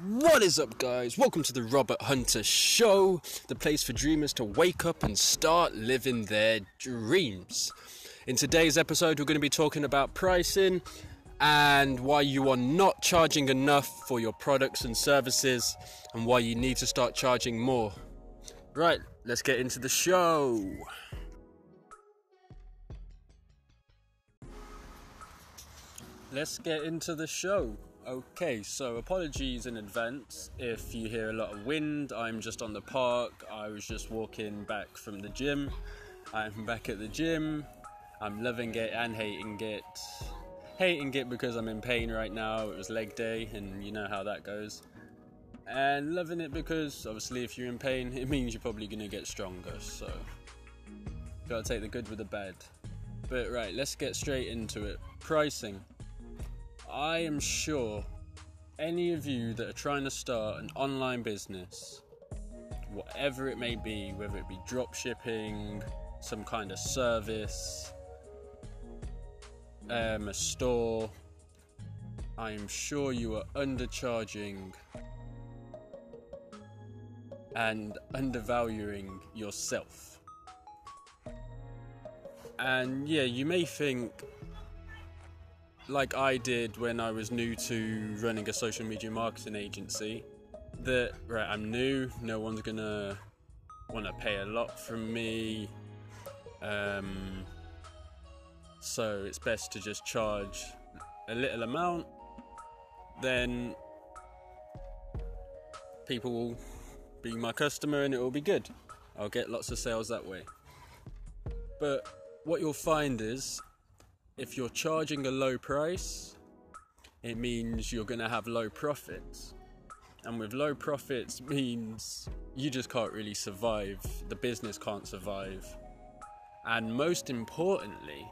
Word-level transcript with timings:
What 0.00 0.44
is 0.44 0.60
up, 0.60 0.78
guys? 0.78 1.18
Welcome 1.18 1.42
to 1.42 1.52
the 1.52 1.64
Robert 1.64 2.00
Hunter 2.00 2.44
Show, 2.44 3.20
the 3.48 3.56
place 3.56 3.82
for 3.82 3.92
dreamers 3.92 4.32
to 4.34 4.44
wake 4.44 4.84
up 4.84 5.02
and 5.02 5.18
start 5.18 5.74
living 5.74 6.26
their 6.26 6.60
dreams. 6.78 7.72
In 8.28 8.36
today's 8.36 8.78
episode, 8.78 9.18
we're 9.18 9.24
going 9.24 9.34
to 9.34 9.40
be 9.40 9.48
talking 9.48 9.82
about 9.82 10.14
pricing 10.14 10.82
and 11.40 11.98
why 11.98 12.20
you 12.20 12.48
are 12.48 12.56
not 12.56 13.02
charging 13.02 13.48
enough 13.48 13.88
for 14.06 14.20
your 14.20 14.32
products 14.34 14.82
and 14.82 14.96
services, 14.96 15.76
and 16.14 16.24
why 16.24 16.38
you 16.38 16.54
need 16.54 16.76
to 16.76 16.86
start 16.86 17.16
charging 17.16 17.58
more. 17.58 17.92
Right, 18.74 19.00
let's 19.24 19.42
get 19.42 19.58
into 19.58 19.80
the 19.80 19.88
show. 19.88 20.64
Let's 26.30 26.58
get 26.58 26.84
into 26.84 27.16
the 27.16 27.26
show. 27.26 27.76
Okay, 28.08 28.62
so 28.62 28.96
apologies 28.96 29.66
in 29.66 29.76
advance 29.76 30.50
if 30.58 30.94
you 30.94 31.10
hear 31.10 31.28
a 31.28 31.32
lot 31.34 31.52
of 31.52 31.66
wind. 31.66 32.10
I'm 32.10 32.40
just 32.40 32.62
on 32.62 32.72
the 32.72 32.80
park. 32.80 33.44
I 33.52 33.68
was 33.68 33.86
just 33.86 34.10
walking 34.10 34.64
back 34.64 34.96
from 34.96 35.18
the 35.18 35.28
gym. 35.28 35.70
I'm 36.32 36.64
back 36.64 36.88
at 36.88 36.98
the 36.98 37.08
gym. 37.08 37.66
I'm 38.22 38.42
loving 38.42 38.74
it 38.76 38.94
and 38.94 39.14
hating 39.14 39.60
it. 39.60 39.82
Hating 40.78 41.12
it 41.16 41.28
because 41.28 41.54
I'm 41.54 41.68
in 41.68 41.82
pain 41.82 42.10
right 42.10 42.32
now. 42.32 42.70
It 42.70 42.78
was 42.78 42.88
leg 42.88 43.14
day, 43.14 43.50
and 43.52 43.84
you 43.84 43.92
know 43.92 44.06
how 44.08 44.22
that 44.22 44.42
goes. 44.42 44.84
And 45.66 46.14
loving 46.14 46.40
it 46.40 46.50
because 46.50 47.04
obviously, 47.04 47.44
if 47.44 47.58
you're 47.58 47.68
in 47.68 47.78
pain, 47.78 48.10
it 48.16 48.30
means 48.30 48.54
you're 48.54 48.62
probably 48.62 48.86
going 48.86 49.00
to 49.00 49.08
get 49.08 49.26
stronger. 49.26 49.74
So, 49.80 50.10
gotta 51.46 51.62
take 51.62 51.82
the 51.82 51.88
good 51.88 52.08
with 52.08 52.20
the 52.20 52.24
bad. 52.24 52.54
But 53.28 53.50
right, 53.50 53.74
let's 53.74 53.94
get 53.94 54.16
straight 54.16 54.48
into 54.48 54.86
it. 54.86 54.98
Pricing. 55.20 55.78
I 56.98 57.18
am 57.18 57.38
sure 57.38 58.04
any 58.76 59.12
of 59.12 59.24
you 59.24 59.54
that 59.54 59.68
are 59.68 59.72
trying 59.72 60.02
to 60.02 60.10
start 60.10 60.60
an 60.60 60.68
online 60.74 61.22
business, 61.22 62.02
whatever 62.90 63.46
it 63.46 63.56
may 63.56 63.76
be, 63.76 64.12
whether 64.16 64.36
it 64.36 64.48
be 64.48 64.58
drop 64.66 64.94
shipping, 64.94 65.80
some 66.18 66.42
kind 66.42 66.72
of 66.72 66.78
service, 66.80 67.92
um, 69.88 70.26
a 70.26 70.34
store, 70.34 71.08
I 72.36 72.50
am 72.50 72.66
sure 72.66 73.12
you 73.12 73.36
are 73.36 73.44
undercharging 73.54 74.72
and 77.54 77.96
undervaluing 78.12 79.20
yourself. 79.36 80.18
And 82.58 83.08
yeah, 83.08 83.22
you 83.22 83.46
may 83.46 83.64
think 83.64 84.24
like 85.88 86.14
I 86.14 86.36
did 86.36 86.76
when 86.76 87.00
I 87.00 87.10
was 87.10 87.30
new 87.30 87.56
to 87.56 88.14
running 88.20 88.48
a 88.48 88.52
social 88.52 88.84
media 88.84 89.10
marketing 89.10 89.56
agency, 89.56 90.22
that 90.80 91.12
right, 91.26 91.48
I'm 91.48 91.70
new, 91.70 92.10
no 92.22 92.38
one's 92.38 92.62
gonna 92.62 93.18
want 93.90 94.04
to 94.06 94.12
pay 94.14 94.36
a 94.36 94.44
lot 94.44 94.78
from 94.78 95.12
me, 95.12 95.68
um, 96.62 97.44
so 98.80 99.24
it's 99.26 99.38
best 99.38 99.72
to 99.72 99.80
just 99.80 100.04
charge 100.04 100.62
a 101.28 101.34
little 101.34 101.62
amount, 101.62 102.06
then 103.22 103.74
people 106.06 106.32
will 106.32 106.56
be 107.22 107.32
my 107.32 107.52
customer 107.52 108.02
and 108.02 108.14
it 108.14 108.18
will 108.18 108.30
be 108.30 108.40
good. 108.40 108.68
I'll 109.18 109.28
get 109.28 109.50
lots 109.50 109.70
of 109.70 109.78
sales 109.78 110.08
that 110.08 110.24
way. 110.24 110.42
But 111.80 112.06
what 112.44 112.60
you'll 112.60 112.72
find 112.72 113.20
is 113.20 113.60
if 114.38 114.56
you're 114.56 114.68
charging 114.68 115.26
a 115.26 115.30
low 115.30 115.58
price, 115.58 116.36
it 117.24 117.36
means 117.36 117.92
you're 117.92 118.04
going 118.04 118.20
to 118.20 118.28
have 118.28 118.46
low 118.46 118.70
profits. 118.70 119.54
And 120.24 120.38
with 120.38 120.52
low 120.52 120.74
profits 120.74 121.40
means 121.40 122.28
you 122.56 122.70
just 122.70 122.88
can't 122.88 123.12
really 123.12 123.34
survive. 123.34 123.98
The 124.28 124.36
business 124.36 124.78
can't 124.78 125.06
survive. 125.06 125.66
And 126.64 126.94
most 126.94 127.30
importantly, 127.30 128.28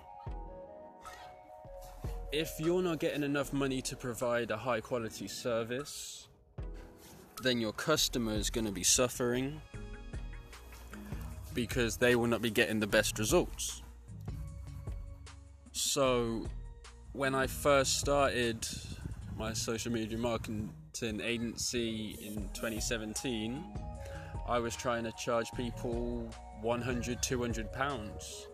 if 2.33 2.53
you're 2.59 2.83
not 2.83 3.01
getting 3.01 3.25
enough 3.25 3.53
money 3.53 3.83
to 3.83 3.97
provide 3.97 4.51
a 4.53 4.57
high 4.57 4.81
quality 4.81 5.27
service, 5.27 6.29
then 7.43 7.61
your 7.61 7.73
customer 7.73 8.35
is 8.35 8.49
going 8.49 8.67
to 8.67 8.73
be 8.73 8.85
suffering 8.85 9.61
because 11.55 11.97
they 11.97 12.15
will 12.15 12.27
not 12.27 12.43
be 12.43 12.51
getting 12.51 12.79
the 12.79 12.87
best 12.87 13.19
results. 13.19 13.83
So, 15.77 16.47
when 17.13 17.35
I 17.35 17.47
first 17.47 18.01
started 18.01 18.67
my 19.37 19.53
social 19.53 19.93
media 19.93 20.17
marketing 20.17 20.73
agency 21.23 22.17
in 22.19 22.49
2017, 22.55 23.63
I 24.49 24.59
was 24.59 24.75
trying 24.75 25.05
to 25.05 25.13
charge 25.13 25.53
people 25.53 26.31
100, 26.63 27.23
200 27.23 27.71
pounds. 27.75 28.47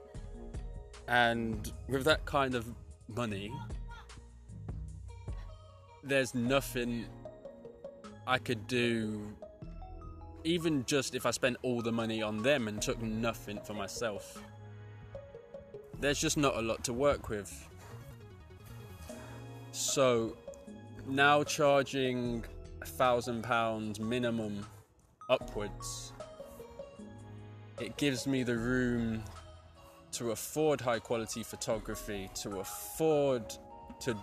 And 1.07 1.73
with 1.87 2.03
that 2.07 2.25
kind 2.25 2.57
of 2.57 2.67
money, 3.07 3.53
there's 6.03 6.35
nothing 6.35 7.07
I 8.27 8.39
could 8.39 8.67
do, 8.67 9.29
even 10.43 10.85
just 10.87 11.15
if 11.15 11.25
I 11.25 11.31
spent 11.31 11.57
all 11.63 11.83
the 11.83 11.93
money 11.93 12.21
on 12.21 12.43
them 12.43 12.67
and 12.67 12.83
took 12.83 13.01
nothing 13.01 13.61
for 13.65 13.75
myself 13.75 14.43
there's 16.03 16.21
just 16.21 16.37
not 16.37 16.57
a 16.57 16.61
lot 16.61 16.83
to 16.85 16.93
work 16.93 17.29
with. 17.29 17.69
So 19.71 20.37
now 21.07 21.45
charging 21.45 22.45
a 22.83 22.87
thousand 22.87 23.43
pounds 23.43 24.01
minimum 24.01 24.67
upwards, 25.31 26.13
it 27.81 27.97
gives 27.97 28.27
me 28.27 28.43
the 28.43 28.57
room 28.57 29.23
to 30.13 30.33
afford 30.33 30.81
high 30.81 30.99
quality 30.99 31.43
photography, 31.43 32.29
to 32.35 32.59
afford 32.61 33.45
to 34.01 34.17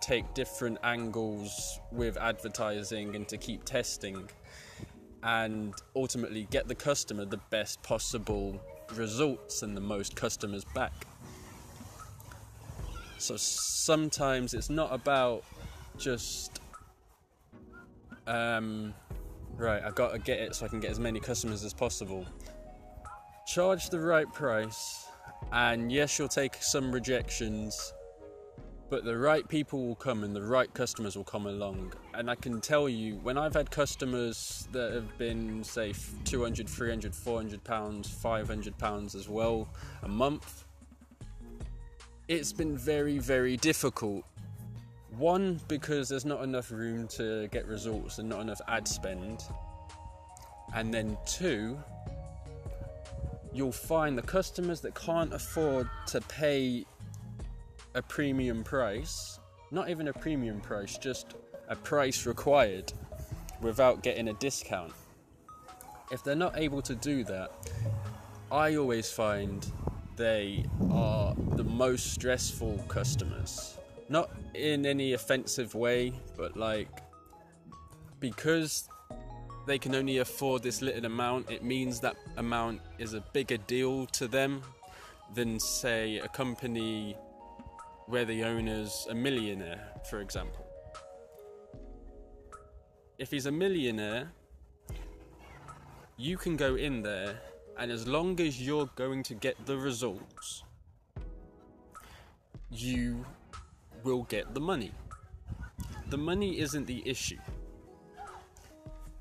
take 0.00 0.32
different 0.34 0.78
angles 0.84 1.80
with 1.90 2.16
advertising 2.16 3.16
and 3.16 3.26
to 3.28 3.36
keep 3.36 3.64
testing 3.64 4.28
and 5.24 5.74
ultimately 5.96 6.46
get 6.50 6.68
the 6.68 6.74
customer 6.74 7.24
the 7.24 7.40
best 7.50 7.82
possible 7.82 8.60
results 8.94 9.62
and 9.62 9.76
the 9.76 9.80
most 9.80 10.14
customers 10.14 10.64
back. 10.74 10.92
So 13.24 13.36
sometimes 13.38 14.52
it's 14.52 14.68
not 14.68 14.92
about 14.92 15.44
just 15.96 16.60
um, 18.26 18.92
right, 19.56 19.82
I've 19.82 19.94
got 19.94 20.12
to 20.12 20.18
get 20.18 20.40
it 20.40 20.54
so 20.54 20.66
I 20.66 20.68
can 20.68 20.78
get 20.78 20.90
as 20.90 21.00
many 21.00 21.20
customers 21.20 21.64
as 21.64 21.72
possible. 21.72 22.26
Charge 23.46 23.88
the 23.88 23.98
right 23.98 24.30
price, 24.30 25.06
and 25.52 25.90
yes, 25.90 26.18
you'll 26.18 26.28
take 26.28 26.56
some 26.56 26.92
rejections, 26.92 27.94
but 28.90 29.04
the 29.04 29.16
right 29.16 29.48
people 29.48 29.86
will 29.86 29.94
come 29.94 30.22
and 30.22 30.36
the 30.36 30.42
right 30.42 30.72
customers 30.74 31.16
will 31.16 31.24
come 31.24 31.46
along. 31.46 31.94
And 32.12 32.30
I 32.30 32.34
can 32.34 32.60
tell 32.60 32.90
you, 32.90 33.16
when 33.22 33.38
I've 33.38 33.54
had 33.54 33.70
customers 33.70 34.68
that 34.72 34.92
have 34.92 35.16
been, 35.16 35.64
say, 35.64 35.94
200, 36.24 36.68
300, 36.68 37.14
400 37.14 37.64
pounds, 37.64 38.10
500 38.10 38.76
pounds 38.76 39.14
as 39.14 39.30
well 39.30 39.68
a 40.02 40.08
month, 40.08 40.63
it's 42.28 42.52
been 42.52 42.76
very, 42.76 43.18
very 43.18 43.56
difficult. 43.56 44.24
One, 45.18 45.60
because 45.68 46.08
there's 46.08 46.24
not 46.24 46.42
enough 46.42 46.70
room 46.70 47.06
to 47.08 47.48
get 47.48 47.66
results 47.66 48.18
and 48.18 48.28
not 48.28 48.40
enough 48.40 48.60
ad 48.66 48.88
spend. 48.88 49.44
And 50.74 50.92
then 50.92 51.16
two, 51.26 51.78
you'll 53.52 53.72
find 53.72 54.18
the 54.18 54.22
customers 54.22 54.80
that 54.80 54.94
can't 54.94 55.32
afford 55.32 55.88
to 56.08 56.20
pay 56.22 56.84
a 57.94 58.02
premium 58.02 58.64
price, 58.64 59.38
not 59.70 59.88
even 59.88 60.08
a 60.08 60.12
premium 60.12 60.60
price, 60.60 60.98
just 60.98 61.34
a 61.68 61.76
price 61.76 62.26
required 62.26 62.92
without 63.60 64.02
getting 64.02 64.28
a 64.28 64.34
discount. 64.34 64.92
If 66.10 66.24
they're 66.24 66.34
not 66.34 66.58
able 66.58 66.82
to 66.82 66.94
do 66.94 67.22
that, 67.24 67.52
I 68.50 68.76
always 68.76 69.10
find 69.10 69.64
they 70.16 70.64
are 70.90 71.34
the 71.56 71.64
most 71.64 72.12
stressful 72.12 72.78
customers. 72.88 73.78
Not 74.08 74.30
in 74.54 74.86
any 74.86 75.14
offensive 75.14 75.74
way, 75.74 76.12
but 76.36 76.56
like 76.56 76.88
because 78.20 78.88
they 79.66 79.78
can 79.78 79.94
only 79.94 80.18
afford 80.18 80.62
this 80.62 80.82
little 80.82 81.04
amount, 81.04 81.50
it 81.50 81.62
means 81.62 82.00
that 82.00 82.16
amount 82.36 82.80
is 82.98 83.14
a 83.14 83.20
bigger 83.32 83.56
deal 83.56 84.06
to 84.06 84.28
them 84.28 84.62
than, 85.34 85.58
say, 85.58 86.18
a 86.18 86.28
company 86.28 87.16
where 88.06 88.24
the 88.24 88.44
owner's 88.44 89.06
a 89.10 89.14
millionaire, 89.14 89.80
for 90.08 90.20
example. 90.20 90.66
If 93.18 93.30
he's 93.30 93.46
a 93.46 93.52
millionaire, 93.52 94.32
you 96.16 96.36
can 96.36 96.56
go 96.56 96.74
in 96.74 97.02
there 97.02 97.40
and 97.78 97.90
as 97.90 98.06
long 98.06 98.40
as 98.40 98.60
you're 98.60 98.88
going 98.94 99.22
to 99.24 99.34
get 99.34 99.66
the 99.66 99.76
results, 99.76 100.62
you 102.70 103.24
will 104.02 104.24
get 104.24 104.54
the 104.54 104.60
money. 104.60 104.92
The 106.08 106.18
money 106.18 106.60
isn't 106.60 106.86
the 106.86 107.02
issue. 107.08 107.38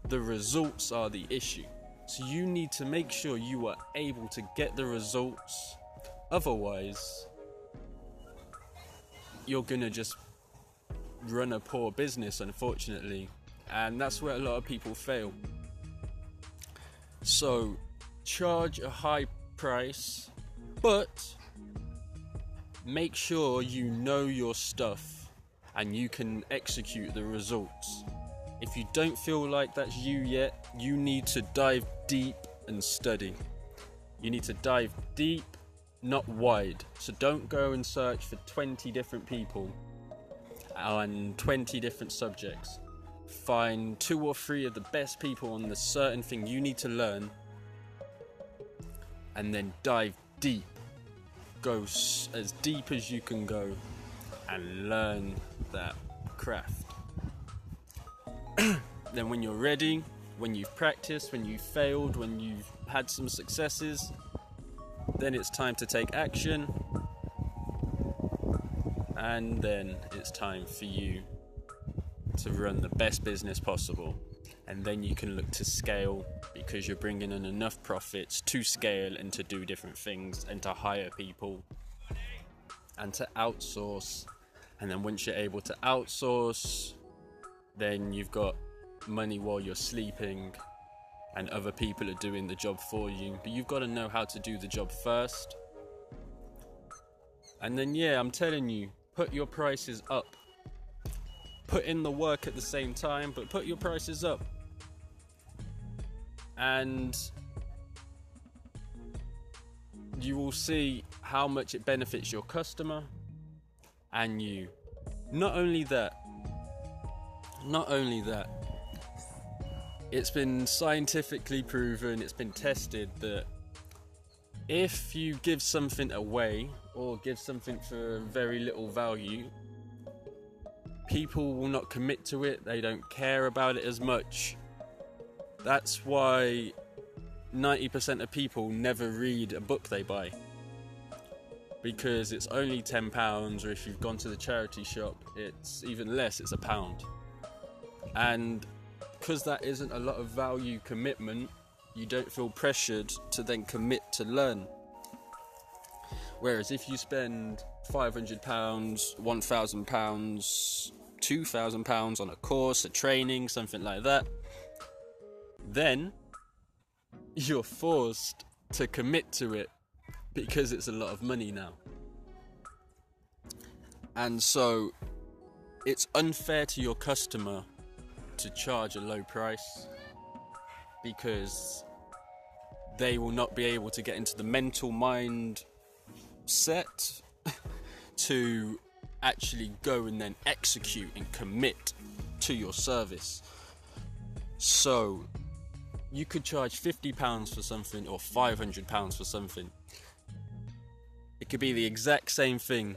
The 0.09 0.19
results 0.19 0.91
are 0.91 1.09
the 1.09 1.25
issue. 1.29 1.65
So 2.07 2.25
you 2.25 2.45
need 2.45 2.71
to 2.73 2.85
make 2.85 3.11
sure 3.11 3.37
you 3.37 3.67
are 3.67 3.77
able 3.95 4.27
to 4.29 4.41
get 4.55 4.75
the 4.75 4.85
results. 4.85 5.77
Otherwise, 6.31 7.27
you're 9.45 9.63
gonna 9.63 9.89
just 9.89 10.15
run 11.27 11.53
a 11.53 11.59
poor 11.59 11.91
business, 11.91 12.41
unfortunately. 12.41 13.29
And 13.71 13.99
that's 13.99 14.21
where 14.21 14.35
a 14.35 14.39
lot 14.39 14.57
of 14.57 14.65
people 14.65 14.93
fail. 14.93 15.33
So, 17.23 17.77
charge 18.23 18.79
a 18.79 18.89
high 18.89 19.25
price, 19.57 20.29
but 20.81 21.35
make 22.85 23.15
sure 23.15 23.61
you 23.61 23.85
know 23.85 24.25
your 24.25 24.55
stuff 24.55 25.29
and 25.75 25.95
you 25.95 26.09
can 26.09 26.43
execute 26.51 27.13
the 27.13 27.23
results. 27.23 28.03
If 28.61 28.77
you 28.77 28.85
don't 28.93 29.17
feel 29.17 29.47
like 29.47 29.73
that's 29.75 29.97
you 29.97 30.19
yet, 30.19 30.67
you 30.77 30.95
need 30.95 31.25
to 31.27 31.41
dive 31.53 31.85
deep 32.07 32.35
and 32.67 32.83
study. 32.83 33.33
You 34.21 34.31
need 34.31 34.43
to 34.43 34.53
dive 34.53 34.91
deep, 35.15 35.43
not 36.01 36.27
wide. 36.29 36.83
So 36.99 37.13
don't 37.19 37.49
go 37.49 37.73
and 37.73 37.85
search 37.85 38.25
for 38.25 38.37
20 38.45 38.91
different 38.91 39.25
people 39.25 39.69
on 40.77 41.33
20 41.37 41.79
different 41.79 42.11
subjects. 42.11 42.79
Find 43.27 43.99
two 43.99 44.25
or 44.25 44.35
three 44.35 44.65
of 44.65 44.73
the 44.73 44.85
best 44.91 45.19
people 45.19 45.53
on 45.53 45.67
the 45.67 45.75
certain 45.75 46.21
thing 46.21 46.45
you 46.47 46.61
need 46.61 46.77
to 46.79 46.89
learn 46.89 47.29
and 49.35 49.53
then 49.53 49.73
dive 49.83 50.13
deep. 50.39 50.65
Go 51.61 51.83
as 51.83 52.53
deep 52.61 52.91
as 52.91 53.09
you 53.09 53.21
can 53.21 53.45
go 53.45 53.71
and 54.49 54.89
learn 54.89 55.35
that 55.71 55.95
craft. 56.37 56.85
then, 59.13 59.29
when 59.29 59.41
you're 59.41 59.53
ready, 59.53 60.03
when 60.37 60.53
you've 60.53 60.75
practiced, 60.75 61.31
when 61.31 61.45
you've 61.45 61.61
failed, 61.61 62.15
when 62.15 62.39
you've 62.39 62.69
had 62.87 63.09
some 63.09 63.29
successes, 63.29 64.11
then 65.19 65.33
it's 65.33 65.49
time 65.49 65.75
to 65.75 65.85
take 65.85 66.13
action. 66.13 66.71
And 69.15 69.61
then 69.61 69.95
it's 70.13 70.31
time 70.31 70.65
for 70.65 70.85
you 70.85 71.21
to 72.37 72.51
run 72.51 72.81
the 72.81 72.89
best 72.89 73.23
business 73.23 73.59
possible 73.59 74.15
and 74.67 74.83
then 74.83 75.03
you 75.03 75.15
can 75.15 75.35
look 75.35 75.49
to 75.51 75.65
scale 75.65 76.25
because 76.53 76.87
you're 76.87 76.97
bringing 76.97 77.31
in 77.31 77.45
enough 77.45 77.81
profits 77.83 78.41
to 78.41 78.63
scale 78.63 79.15
and 79.17 79.31
to 79.33 79.43
do 79.43 79.65
different 79.65 79.97
things 79.97 80.45
and 80.49 80.61
to 80.61 80.73
hire 80.73 81.09
people 81.17 81.63
and 82.97 83.13
to 83.13 83.27
outsource. 83.35 84.25
And 84.79 84.89
then 84.89 85.03
once 85.03 85.27
you're 85.27 85.35
able 85.35 85.61
to 85.61 85.75
outsource 85.83 86.93
then 87.77 88.13
you've 88.13 88.31
got 88.31 88.55
money 89.07 89.39
while 89.39 89.59
you're 89.59 89.75
sleeping 89.75 90.53
and 91.35 91.49
other 91.49 91.71
people 91.71 92.09
are 92.09 92.15
doing 92.15 92.45
the 92.45 92.55
job 92.55 92.79
for 92.79 93.09
you. 93.09 93.39
But 93.41 93.51
you've 93.51 93.67
got 93.67 93.79
to 93.79 93.87
know 93.87 94.07
how 94.07 94.23
to 94.25 94.39
do 94.39 94.57
the 94.57 94.67
job 94.67 94.91
first. 94.91 95.55
And 97.61 97.77
then 97.77 97.95
yeah 97.95 98.19
i'm 98.19 98.29
telling 98.29 98.67
you 98.67 98.91
put 99.15 99.33
your 99.33 99.45
prices 99.45 100.03
up 100.09 100.35
put 101.73 101.85
in 101.85 102.03
the 102.03 102.11
work 102.11 102.45
at 102.45 102.53
the 102.53 102.61
same 102.61 102.93
time, 102.93 103.33
but 103.35 103.49
put 103.49 103.65
your 103.65 103.77
prices 103.77 104.23
up. 104.23 104.45
And 106.55 107.17
you 110.21 110.37
will 110.37 110.51
see 110.51 111.03
how 111.21 111.47
much 111.47 111.73
it 111.73 111.83
benefits 111.83 112.31
your 112.31 112.43
customer 112.43 113.01
and 114.13 114.39
you. 114.39 114.67
Not 115.31 115.55
only 115.57 115.83
that, 115.85 116.13
not 117.65 117.89
only 117.89 118.21
that, 118.21 118.51
it's 120.11 120.29
been 120.29 120.67
scientifically 120.67 121.63
proven, 121.63 122.21
it's 122.21 122.33
been 122.33 122.51
tested 122.51 123.09
that 123.19 123.45
if 124.67 125.15
you 125.15 125.39
give 125.41 125.59
something 125.59 126.11
away 126.11 126.69
or 126.93 127.17
give 127.23 127.39
something 127.39 127.79
for 127.79 128.19
very 128.19 128.59
little 128.59 128.89
value, 128.89 129.45
people 131.07 131.55
will 131.55 131.67
not 131.67 131.89
commit 131.89 132.25
to 132.25 132.43
it, 132.43 132.63
they 132.65 132.81
don't 132.81 133.07
care 133.09 133.45
about 133.45 133.77
it 133.77 133.85
as 133.85 133.99
much. 133.99 134.57
That's 135.63 136.05
why 136.05 136.73
90% 137.55 138.21
of 138.21 138.31
people 138.31 138.69
never 138.69 139.09
read 139.09 139.53
a 139.53 139.61
book 139.61 139.87
they 139.87 140.03
buy. 140.03 140.31
Because 141.81 142.31
it's 142.31 142.47
only 142.47 142.81
£10, 142.81 143.65
or 143.65 143.69
if 143.69 143.85
you've 143.85 143.99
gone 143.99 144.17
to 144.17 144.29
the 144.29 144.37
charity 144.37 144.83
shop, 144.83 145.15
it's 145.35 145.83
even 145.83 146.15
less, 146.15 146.39
it's 146.39 146.53
a 146.53 146.57
pound. 146.57 147.03
And 148.15 148.65
because 149.19 149.43
that 149.43 149.63
isn't 149.63 149.91
a 149.91 149.99
lot 149.99 150.15
of 150.15 150.27
value 150.27 150.79
commitment, 150.83 151.49
you 151.95 152.05
don't 152.05 152.31
feel 152.31 152.49
pressured 152.49 153.11
to 153.31 153.43
then 153.43 153.63
commit 153.63 154.01
to 154.13 154.23
learn. 154.23 154.67
Whereas 156.39 156.71
if 156.71 156.89
you 156.89 156.97
spend 156.97 157.63
£500, 157.91 158.41
£1,000, 158.41 160.91
£2,000 161.21 162.19
on 162.19 162.29
a 162.29 162.35
course, 162.37 162.85
a 162.85 162.89
training, 162.89 163.49
something 163.49 163.83
like 163.83 164.03
that, 164.03 164.27
then 165.69 166.11
you're 167.35 167.63
forced 167.63 168.45
to 168.73 168.87
commit 168.87 169.31
to 169.31 169.53
it 169.53 169.69
because 170.33 170.71
it's 170.71 170.87
a 170.87 170.91
lot 170.91 171.11
of 171.11 171.21
money 171.21 171.51
now. 171.51 171.73
And 174.15 174.41
so 174.41 174.91
it's 175.85 176.07
unfair 176.15 176.65
to 176.67 176.81
your 176.81 176.95
customer 176.95 177.63
to 178.37 178.49
charge 178.51 178.95
a 178.95 179.01
low 179.01 179.23
price 179.23 179.87
because 181.03 181.83
they 182.97 183.17
will 183.17 183.31
not 183.31 183.55
be 183.55 183.65
able 183.65 183.89
to 183.89 184.01
get 184.01 184.15
into 184.15 184.35
the 184.35 184.43
mental 184.43 184.91
mind 184.91 185.65
set 186.45 187.21
to 188.17 188.79
actually 189.21 189.71
go 189.83 190.05
and 190.05 190.19
then 190.19 190.35
execute 190.45 191.09
and 191.15 191.31
commit 191.31 191.93
to 192.41 192.53
your 192.53 192.73
service. 192.73 193.41
So 194.57 195.25
you 196.11 196.25
could 196.25 196.43
charge 196.43 196.81
£50 196.81 197.53
for 197.53 197.61
something 197.61 198.07
or 198.07 198.17
£500 198.17 199.17
for 199.17 199.23
something. 199.23 199.69
It 201.39 201.49
could 201.49 201.59
be 201.59 201.73
the 201.73 201.85
exact 201.85 202.31
same 202.31 202.59
thing. 202.59 202.95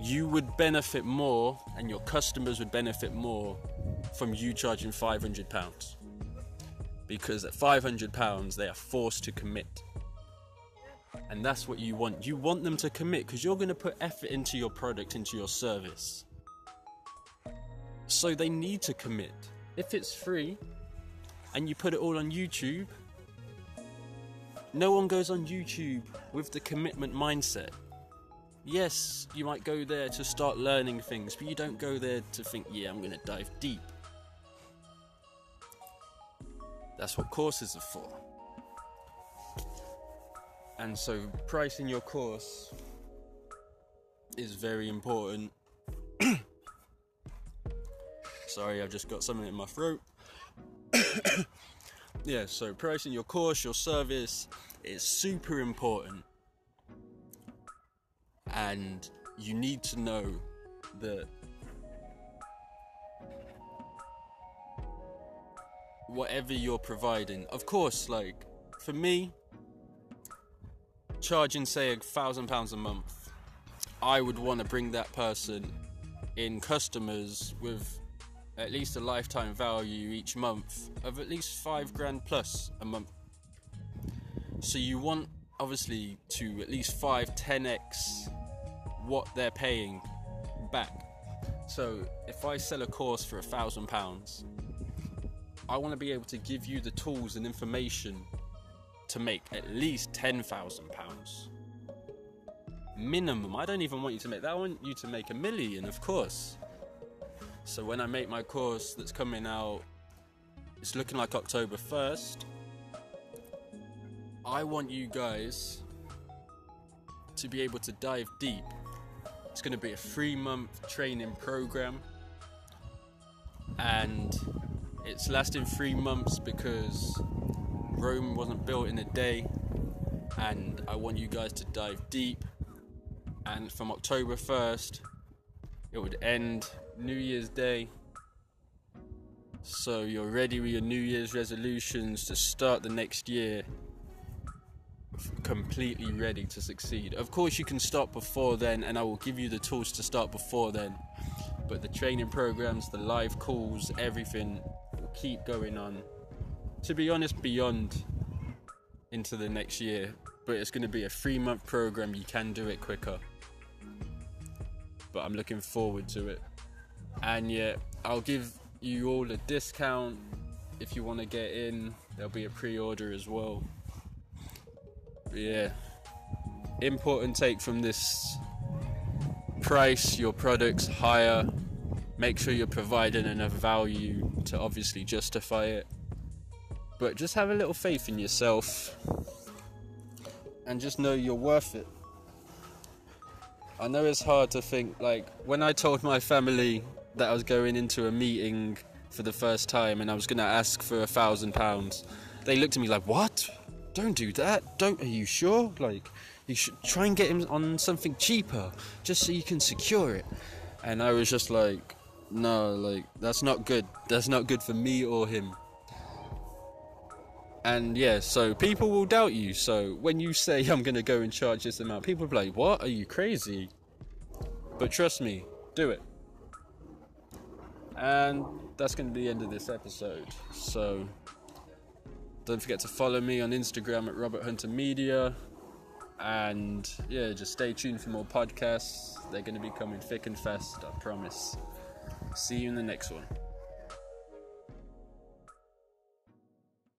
You 0.00 0.26
would 0.28 0.56
benefit 0.56 1.04
more, 1.04 1.58
and 1.76 1.90
your 1.90 2.00
customers 2.00 2.58
would 2.58 2.72
benefit 2.72 3.14
more 3.14 3.56
from 4.18 4.32
you 4.32 4.54
charging 4.54 4.90
£500. 4.90 5.96
Because 7.06 7.44
at 7.44 7.52
£500, 7.52 8.56
they 8.56 8.68
are 8.68 8.74
forced 8.74 9.24
to 9.24 9.32
commit. 9.32 9.82
And 11.28 11.44
that's 11.44 11.68
what 11.68 11.78
you 11.78 11.94
want. 11.96 12.26
You 12.26 12.36
want 12.36 12.62
them 12.62 12.76
to 12.78 12.90
commit 12.90 13.26
because 13.26 13.42
you're 13.42 13.56
going 13.56 13.68
to 13.68 13.74
put 13.74 13.96
effort 14.00 14.30
into 14.30 14.56
your 14.56 14.70
product, 14.70 15.14
into 15.14 15.36
your 15.36 15.48
service. 15.48 16.24
So 18.06 18.34
they 18.34 18.48
need 18.48 18.82
to 18.82 18.94
commit. 18.94 19.32
If 19.76 19.94
it's 19.94 20.12
free 20.14 20.58
and 21.54 21.68
you 21.68 21.74
put 21.74 21.94
it 21.94 22.00
all 22.00 22.18
on 22.18 22.30
YouTube, 22.30 22.86
no 24.72 24.92
one 24.92 25.08
goes 25.08 25.30
on 25.30 25.46
YouTube 25.46 26.02
with 26.32 26.50
the 26.52 26.60
commitment 26.60 27.14
mindset. 27.14 27.70
Yes, 28.64 29.26
you 29.34 29.44
might 29.44 29.64
go 29.64 29.84
there 29.84 30.08
to 30.10 30.22
start 30.22 30.58
learning 30.58 31.00
things, 31.00 31.34
but 31.34 31.48
you 31.48 31.54
don't 31.54 31.78
go 31.78 31.98
there 31.98 32.20
to 32.32 32.44
think, 32.44 32.66
yeah, 32.70 32.90
I'm 32.90 32.98
going 32.98 33.12
to 33.12 33.20
dive 33.24 33.50
deep. 33.58 33.80
That's 36.98 37.16
what 37.16 37.30
courses 37.30 37.74
are 37.74 37.80
for. 37.80 38.29
And 40.80 40.98
so, 40.98 41.20
pricing 41.46 41.86
your 41.88 42.00
course 42.00 42.72
is 44.38 44.54
very 44.54 44.88
important. 44.88 45.52
Sorry, 48.46 48.80
I've 48.80 48.88
just 48.88 49.06
got 49.06 49.22
something 49.22 49.46
in 49.46 49.52
my 49.52 49.66
throat. 49.66 50.00
yeah, 52.24 52.46
so 52.46 52.72
pricing 52.72 53.12
your 53.12 53.24
course, 53.24 53.62
your 53.62 53.74
service 53.74 54.48
is 54.82 55.02
super 55.02 55.60
important. 55.60 56.24
And 58.54 59.06
you 59.36 59.52
need 59.52 59.82
to 59.82 60.00
know 60.00 60.24
that 61.02 61.26
whatever 66.08 66.54
you're 66.54 66.78
providing, 66.78 67.44
of 67.50 67.66
course, 67.66 68.08
like 68.08 68.46
for 68.80 68.94
me, 68.94 69.34
charging 71.20 71.66
say 71.66 71.92
a 71.92 71.96
thousand 71.96 72.46
pounds 72.46 72.72
a 72.72 72.76
month, 72.76 73.30
I 74.02 74.20
would 74.20 74.38
want 74.38 74.60
to 74.60 74.66
bring 74.66 74.90
that 74.92 75.12
person 75.12 75.72
in 76.36 76.60
customers 76.60 77.54
with 77.60 78.00
at 78.56 78.72
least 78.72 78.96
a 78.96 79.00
lifetime 79.00 79.54
value 79.54 80.10
each 80.10 80.36
month 80.36 80.90
of 81.04 81.18
at 81.18 81.28
least 81.28 81.58
five 81.62 81.92
grand 81.92 82.24
plus 82.24 82.70
a 82.80 82.84
month. 82.84 83.10
So 84.60 84.78
you 84.78 84.98
want 84.98 85.28
obviously 85.58 86.18
to 86.30 86.60
at 86.60 86.70
least 86.70 86.98
5 87.00 87.34
10x 87.34 88.30
what 89.04 89.28
they're 89.34 89.50
paying 89.50 90.00
back. 90.72 91.06
So 91.68 91.98
if 92.26 92.44
I 92.44 92.56
sell 92.56 92.82
a 92.82 92.86
course 92.86 93.24
for 93.24 93.38
a 93.38 93.42
thousand 93.42 93.86
pounds 93.86 94.44
I 95.70 95.76
want 95.76 95.92
to 95.92 95.96
be 95.96 96.10
able 96.10 96.24
to 96.24 96.36
give 96.36 96.66
you 96.66 96.80
the 96.80 96.90
tools 96.90 97.36
and 97.36 97.46
information 97.46 98.24
to 99.06 99.20
make 99.20 99.42
at 99.52 99.70
least 99.70 100.12
ten 100.12 100.42
thousand 100.42 100.90
pounds 100.90 100.99
minimum. 103.00 103.56
I 103.56 103.64
don't 103.64 103.82
even 103.82 104.02
want 104.02 104.14
you 104.14 104.20
to 104.20 104.28
make 104.28 104.42
that. 104.42 104.50
I 104.50 104.54
want 104.54 104.78
you 104.84 104.94
to 104.94 105.06
make 105.08 105.30
a 105.30 105.34
million, 105.34 105.86
of 105.86 106.00
course. 106.00 106.56
So 107.64 107.84
when 107.84 108.00
I 108.00 108.06
make 108.06 108.28
my 108.28 108.42
course 108.42 108.94
that's 108.94 109.12
coming 109.12 109.46
out, 109.46 109.82
it's 110.78 110.94
looking 110.94 111.18
like 111.18 111.34
October 111.34 111.76
1st. 111.76 112.38
I 114.44 114.64
want 114.64 114.90
you 114.90 115.06
guys 115.06 115.82
to 117.36 117.48
be 117.48 117.60
able 117.62 117.78
to 117.80 117.92
dive 117.92 118.26
deep. 118.38 118.64
It's 119.50 119.62
going 119.62 119.72
to 119.72 119.78
be 119.78 119.92
a 119.92 119.96
three 119.96 120.34
month 120.34 120.86
training 120.88 121.36
program, 121.38 122.00
and 123.78 124.34
it's 125.04 125.28
lasting 125.28 125.64
three 125.64 125.94
months 125.94 126.38
because 126.38 127.20
Rome 127.90 128.34
wasn't 128.34 128.64
built 128.64 128.88
in 128.88 128.98
a 128.98 129.04
day, 129.04 129.46
and 130.38 130.82
I 130.88 130.96
want 130.96 131.18
you 131.18 131.28
guys 131.28 131.52
to 131.54 131.64
dive 131.66 132.00
deep 132.10 132.44
and 133.46 133.72
from 133.72 133.90
October 133.90 134.36
1st, 134.36 135.00
it 135.92 135.98
would 135.98 136.16
end 136.22 136.68
New 136.98 137.14
Year's 137.14 137.48
Day. 137.48 137.88
So 139.62 140.02
you're 140.02 140.30
ready 140.30 140.60
with 140.60 140.70
your 140.70 140.80
New 140.80 141.00
Year's 141.00 141.34
resolutions 141.34 142.24
to 142.26 142.36
start 142.36 142.82
the 142.82 142.88
next 142.88 143.28
year 143.28 143.62
completely 145.42 146.12
ready 146.12 146.44
to 146.46 146.62
succeed. 146.62 147.14
Of 147.14 147.30
course, 147.30 147.58
you 147.58 147.64
can 147.64 147.78
start 147.78 148.12
before 148.12 148.56
then, 148.56 148.84
and 148.84 148.98
I 148.98 149.02
will 149.02 149.16
give 149.16 149.38
you 149.38 149.48
the 149.48 149.58
tools 149.58 149.92
to 149.92 150.02
start 150.02 150.32
before 150.32 150.72
then. 150.72 150.94
But 151.68 151.82
the 151.82 151.88
training 151.88 152.28
programs, 152.28 152.88
the 152.88 152.98
live 152.98 153.38
calls, 153.38 153.92
everything 153.98 154.60
will 154.98 155.10
keep 155.14 155.44
going 155.44 155.76
on. 155.76 156.02
To 156.84 156.94
be 156.94 157.10
honest, 157.10 157.40
beyond 157.42 158.04
into 159.12 159.36
the 159.36 159.48
next 159.48 159.80
year. 159.80 160.14
But 160.46 160.56
it's 160.56 160.70
going 160.70 160.82
to 160.82 160.88
be 160.88 161.04
a 161.04 161.08
three 161.08 161.38
month 161.38 161.66
program, 161.66 162.14
you 162.14 162.24
can 162.24 162.52
do 162.52 162.68
it 162.68 162.80
quicker 162.80 163.18
but 165.12 165.24
I'm 165.24 165.34
looking 165.34 165.60
forward 165.60 166.08
to 166.10 166.28
it. 166.28 166.40
And 167.22 167.50
yeah, 167.50 167.76
I'll 168.04 168.20
give 168.20 168.52
you 168.80 169.10
all 169.10 169.30
a 169.30 169.36
discount 169.36 170.18
if 170.78 170.96
you 170.96 171.04
want 171.04 171.20
to 171.20 171.26
get 171.26 171.52
in. 171.52 171.94
There'll 172.16 172.30
be 172.30 172.44
a 172.44 172.50
pre-order 172.50 173.12
as 173.12 173.28
well. 173.28 173.62
But 175.24 175.38
yeah, 175.38 175.70
important 176.80 177.36
take 177.36 177.60
from 177.60 177.82
this: 177.82 178.36
price 179.60 180.18
your 180.18 180.32
products 180.32 180.86
higher. 180.86 181.48
Make 182.18 182.38
sure 182.38 182.52
you're 182.52 182.66
providing 182.66 183.24
enough 183.24 183.52
value 183.52 184.30
to 184.46 184.58
obviously 184.58 185.04
justify 185.04 185.66
it. 185.66 185.86
But 186.98 187.14
just 187.16 187.34
have 187.34 187.50
a 187.50 187.54
little 187.54 187.72
faith 187.72 188.10
in 188.10 188.18
yourself 188.18 188.94
and 190.66 190.80
just 190.80 190.98
know 190.98 191.14
you're 191.14 191.34
worth 191.34 191.74
it. 191.74 191.86
I 193.80 193.88
know 193.88 194.04
it's 194.04 194.20
hard 194.20 194.50
to 194.50 194.60
think, 194.60 195.00
like, 195.00 195.26
when 195.46 195.62
I 195.62 195.72
told 195.72 196.02
my 196.02 196.20
family 196.20 196.84
that 197.16 197.30
I 197.30 197.32
was 197.32 197.42
going 197.42 197.76
into 197.76 198.08
a 198.08 198.12
meeting 198.12 198.76
for 199.08 199.22
the 199.22 199.32
first 199.32 199.70
time 199.70 200.02
and 200.02 200.10
I 200.10 200.14
was 200.14 200.26
going 200.26 200.36
to 200.36 200.44
ask 200.44 200.82
for 200.82 201.00
a 201.00 201.06
thousand 201.06 201.54
pounds, 201.54 202.04
they 202.44 202.56
looked 202.56 202.76
at 202.76 202.82
me 202.82 202.88
like, 202.88 203.06
What? 203.06 203.48
Don't 203.94 204.12
do 204.12 204.34
that. 204.34 204.78
Don't, 204.78 205.00
are 205.00 205.06
you 205.06 205.24
sure? 205.24 205.72
Like, 205.78 206.10
you 206.46 206.54
should 206.54 206.74
try 206.82 207.06
and 207.06 207.16
get 207.16 207.30
him 207.30 207.46
on 207.48 207.78
something 207.78 208.14
cheaper 208.16 208.70
just 209.02 209.24
so 209.24 209.32
you 209.32 209.42
can 209.42 209.60
secure 209.60 210.14
it. 210.14 210.26
And 210.84 211.02
I 211.02 211.12
was 211.12 211.30
just 211.30 211.48
like, 211.48 211.96
No, 212.30 212.74
like, 212.74 213.06
that's 213.18 213.42
not 213.42 213.64
good. 213.64 213.86
That's 214.10 214.28
not 214.28 214.46
good 214.46 214.62
for 214.62 214.74
me 214.74 215.06
or 215.06 215.26
him. 215.26 215.54
And 217.64 217.96
yeah, 217.96 218.20
so 218.20 218.54
people 218.54 218.90
will 218.90 219.04
doubt 219.04 219.34
you. 219.34 219.52
So 219.52 219.94
when 220.00 220.18
you 220.18 220.32
say 220.32 220.66
I'm 220.68 220.82
going 220.82 220.94
to 220.94 221.02
go 221.02 221.20
and 221.20 221.32
charge 221.32 221.64
this 221.64 221.80
amount, 221.80 222.04
people 222.04 222.22
will 222.22 222.30
be 222.30 222.36
like, 222.36 222.56
What? 222.56 222.82
Are 222.82 222.88
you 222.88 223.06
crazy? 223.06 223.68
But 224.78 224.90
trust 224.90 225.20
me, 225.20 225.44
do 225.74 225.90
it. 225.90 226.00
And 227.96 228.46
that's 228.78 228.94
going 228.94 229.08
to 229.08 229.12
be 229.12 229.24
the 229.24 229.28
end 229.28 229.42
of 229.42 229.50
this 229.50 229.68
episode. 229.68 230.26
So 230.54 231.06
don't 232.46 232.62
forget 232.62 232.80
to 232.80 232.88
follow 232.88 233.20
me 233.20 233.42
on 233.42 233.50
Instagram 233.50 234.08
at 234.08 234.16
Robert 234.16 234.42
Hunter 234.42 234.68
Media. 234.68 235.36
And 236.18 236.90
yeah, 237.08 237.32
just 237.32 237.52
stay 237.52 237.74
tuned 237.74 238.00
for 238.00 238.08
more 238.08 238.24
podcasts. 238.24 239.30
They're 239.30 239.42
going 239.42 239.54
to 239.54 239.60
be 239.60 239.70
coming 239.70 240.00
thick 240.00 240.26
and 240.26 240.38
fast, 240.38 240.82
I 240.82 240.98
promise. 240.98 241.56
See 242.34 242.56
you 242.56 242.68
in 242.70 242.74
the 242.74 242.82
next 242.82 243.10
one. 243.10 243.24